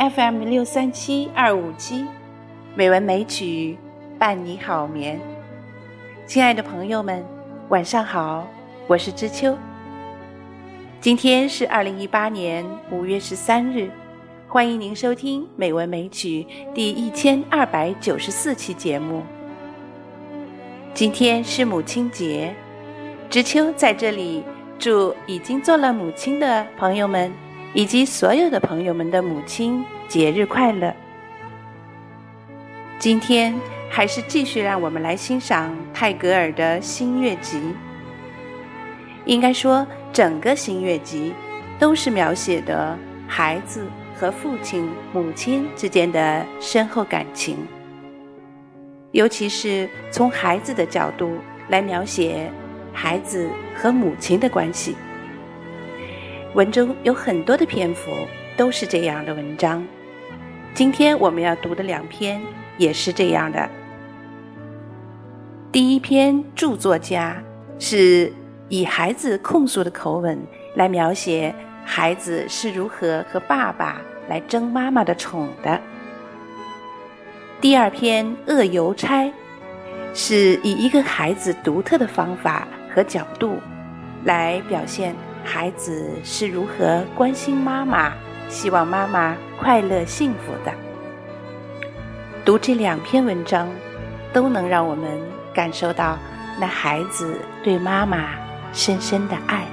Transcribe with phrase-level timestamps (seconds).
[0.00, 2.06] FM 六三七二五七，
[2.74, 3.76] 美文美曲
[4.18, 5.20] 伴你好眠。
[6.24, 7.22] 亲爱的朋友们，
[7.68, 8.48] 晚上好，
[8.86, 9.54] 我是知秋。
[11.02, 13.90] 今天是二零一八年五月十三日，
[14.48, 19.22] 欢迎您收听《美文美曲》第一千二百九十四期节目。
[20.94, 22.54] 今天是母亲节，
[23.28, 24.42] 知秋在这里
[24.78, 27.30] 祝已经做了母亲的朋友们。
[27.72, 30.92] 以及所有的朋友们的母亲节日快乐！
[32.98, 33.54] 今天
[33.88, 37.60] 还是继续让我们来欣赏泰戈尔的新月集。
[39.24, 41.32] 应该说，整个新月集
[41.78, 43.86] 都是描写的孩子
[44.18, 47.56] 和父亲、母亲之间的深厚感情，
[49.12, 51.36] 尤其是从孩子的角度
[51.68, 52.50] 来描写
[52.92, 54.96] 孩子和母亲的关系。
[56.54, 58.10] 文中有很多的篇幅
[58.56, 59.86] 都是这样的文章，
[60.74, 62.42] 今天我们要读的两篇
[62.76, 63.70] 也是这样的。
[65.70, 67.40] 第一篇著作家
[67.78, 68.32] 是
[68.68, 70.36] 以孩子控诉的口吻
[70.74, 75.80] 来描写孩子是如何和爸爸来争妈妈的宠的。
[77.60, 79.32] 第二篇恶邮差
[80.12, 83.56] 是以一个孩子独特的方法和角度
[84.24, 85.14] 来表现。
[85.44, 88.12] 孩子是如何关心妈妈，
[88.48, 90.72] 希望妈妈快乐幸福的？
[92.44, 93.68] 读这两篇文章，
[94.32, 95.20] 都能让我们
[95.52, 96.18] 感受到
[96.58, 98.30] 那孩子对妈妈
[98.72, 99.64] 深深的爱。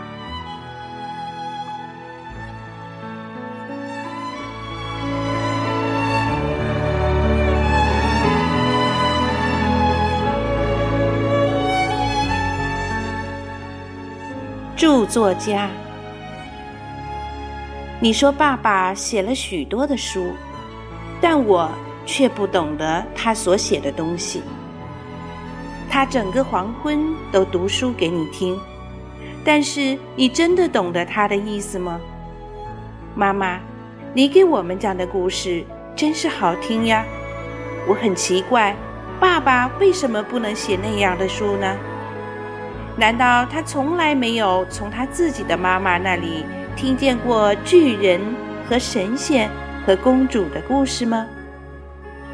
[14.78, 15.72] 著作家，
[18.00, 20.32] 你说爸爸写了许多的书，
[21.20, 21.68] 但我
[22.06, 24.44] 却不懂得他所写的东西。
[25.90, 28.56] 他整个黄昏都读书给你听，
[29.44, 32.00] 但是你真的懂得他的意思吗？
[33.16, 33.60] 妈妈，
[34.14, 35.66] 你给我们讲的故事
[35.96, 37.04] 真是好听呀！
[37.88, 38.76] 我很奇怪，
[39.20, 41.76] 爸爸为什么不能写那样的书呢？
[42.98, 46.44] 难道他从来没有从他自己的妈妈那里
[46.76, 48.20] 听见过巨人
[48.68, 49.48] 和神仙
[49.86, 51.28] 和公主的故事吗？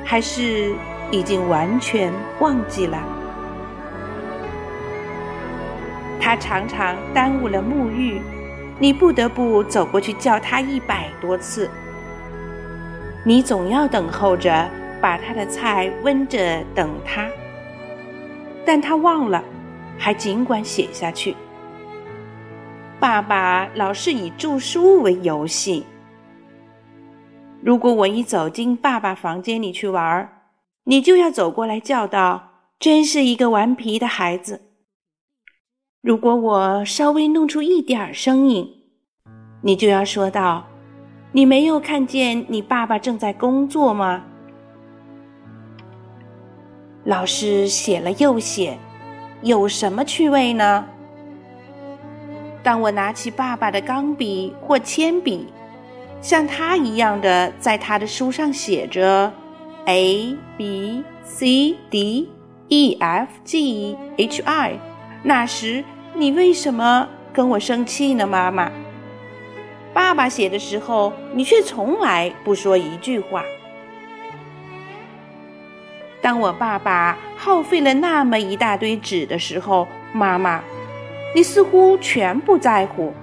[0.05, 0.73] 还是
[1.11, 2.97] 已经完全忘记了？
[6.19, 8.21] 他常常耽误了沐浴，
[8.79, 11.69] 你不得不走过去叫他一百多次。
[13.25, 14.69] 你总要等候着
[15.01, 17.27] 把他的菜温着等他，
[18.65, 19.43] 但他忘了。
[19.97, 21.35] 还尽管写下去。
[22.99, 25.85] 爸爸老是以著书为游戏。
[27.61, 30.29] 如果我一走进爸爸房间里去玩，
[30.85, 34.61] 你就要走过来叫道：“真是一个顽皮的孩子。”
[36.01, 38.69] 如果我稍微弄出一点声音，
[39.61, 40.65] 你就要说道
[41.31, 44.23] ：“你没有看见你爸爸正在工作吗？”
[47.05, 48.77] 老师写了又写。
[49.43, 50.85] 有什么趣味呢？
[52.63, 55.47] 当我拿起爸爸的钢笔或铅笔，
[56.21, 59.31] 像他一样的在他的书上写着
[59.85, 62.29] A B C D
[62.69, 64.79] E F G H I，
[65.23, 65.83] 那时
[66.13, 68.71] 你为什么跟我生气呢，妈妈？
[69.93, 73.43] 爸爸写的时候，你却从来不说一句话。
[76.23, 80.63] 当我爸爸耗费了那么一大堆纸的时候，妈妈，
[81.35, 83.13] 你似乎全不在乎。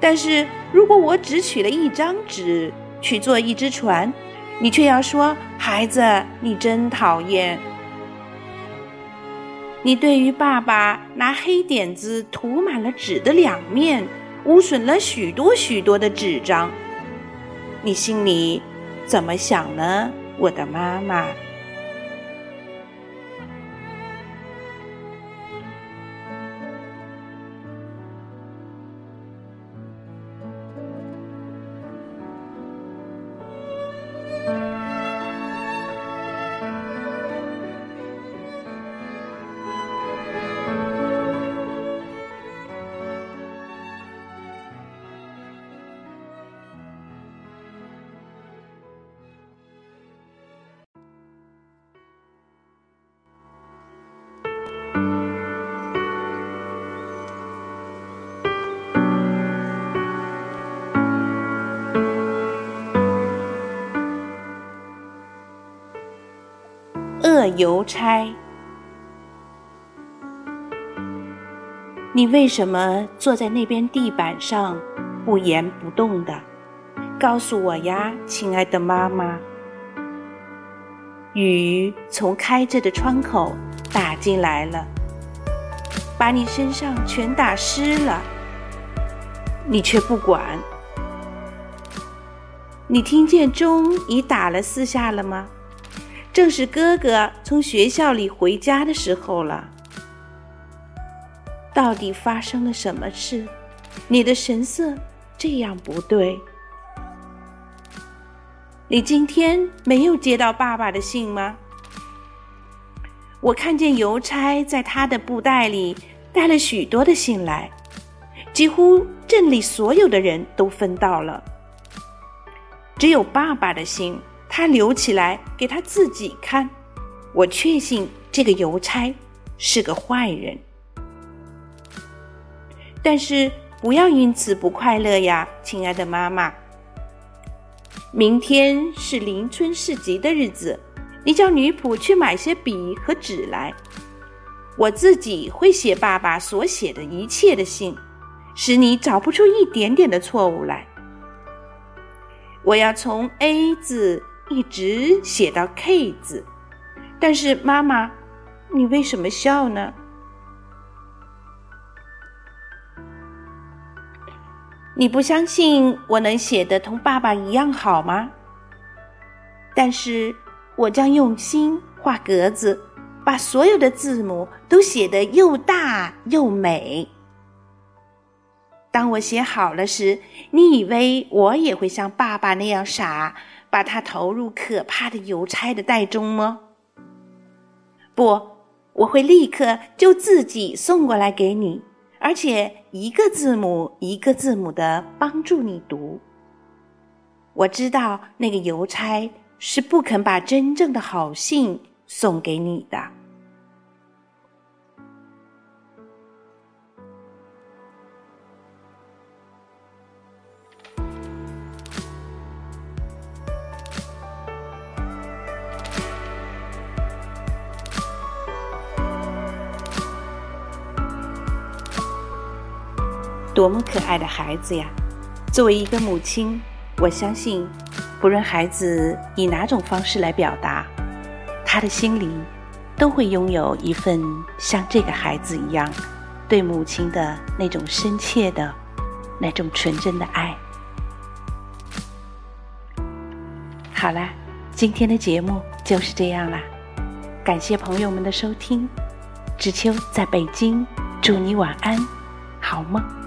[0.00, 4.12] 但是如果我只取了一张纸去做一只船，
[4.58, 6.02] 你却要说：“孩子，
[6.40, 7.56] 你真讨厌。”
[9.82, 14.04] 你对于爸爸拿黑点子涂满了纸的两面，
[14.46, 16.70] 污损了许多许多的纸张，
[17.82, 18.60] 你心里
[19.06, 21.24] 怎么想呢，我的妈妈？
[67.22, 68.26] 恶邮差。
[72.14, 74.78] 你为什么坐在那边地板上，
[75.24, 76.34] 不言不动的？
[77.18, 79.38] 告诉我呀，亲爱的妈妈。
[81.34, 83.52] 雨从开着的窗口
[83.92, 84.84] 打进来了，
[86.18, 88.18] 把你身上全打湿了，
[89.66, 90.42] 你却不管。
[92.86, 95.46] 你听见钟已打了四下了吗？
[96.32, 99.68] 正是哥哥从学校里回家的时候了。
[101.74, 103.46] 到底发生了什么事？
[104.08, 104.94] 你的神色
[105.36, 106.38] 这样不对。
[108.88, 111.56] 你今天没有接到爸爸的信吗？
[113.40, 115.96] 我看见邮差在他的布袋里
[116.32, 117.70] 带了许多的信来，
[118.52, 121.42] 几乎镇里所有的人都分到了。
[122.98, 126.68] 只有爸爸的信，他留起来给他自己看。
[127.32, 129.14] 我确信这个邮差
[129.56, 130.58] 是个坏人，
[133.02, 133.50] 但是
[133.80, 136.52] 不要因此不快乐呀，亲爱的妈妈。
[138.12, 140.78] 明天是临春市集的日子，
[141.24, 143.72] 你叫女仆去买些笔和纸来。
[144.76, 147.96] 我自己会写爸爸所写的一切的信，
[148.56, 150.84] 使你找不出一点点的错误来。
[152.64, 156.44] 我要从 A 字一直写到 K 字，
[157.20, 158.10] 但是妈妈，
[158.74, 159.94] 你为什么笑呢？
[164.96, 168.28] 你不相信我能写得同爸爸一样好吗？
[169.72, 170.34] 但是
[170.74, 172.78] 我将用心画格子，
[173.24, 177.08] 把所有的字母都写得又大又美。
[178.90, 180.18] 当我写好了时，
[180.50, 183.36] 你以为我也会像爸爸那样傻，
[183.70, 186.60] 把它投入可怕的邮差的袋中吗？
[188.14, 188.40] 不，
[188.92, 191.80] 我会立刻就自己送过来给你，
[192.18, 196.20] 而且一个字母一个字母的帮助你读。
[197.54, 202.98] 我知道那个邮差是不肯把真正的好信送给你的。
[223.60, 224.86] 多么可爱的孩子呀！
[225.52, 226.58] 作为一个母亲，
[226.96, 227.68] 我相信，
[228.18, 230.86] 不论孩子以哪种方式来表达，
[231.62, 232.30] 他的心里
[232.96, 234.18] 都会拥有一份
[234.56, 235.86] 像这个孩子一样
[236.48, 238.74] 对母亲的那种深切的、
[239.38, 240.56] 那种纯真的爱。
[243.92, 244.30] 好啦，
[244.72, 246.58] 今天的节目就是这样啦，
[247.44, 248.88] 感谢朋友们的收听，
[249.58, 250.86] 知秋在北京，
[251.20, 251.98] 祝你晚安，
[252.58, 253.19] 好梦。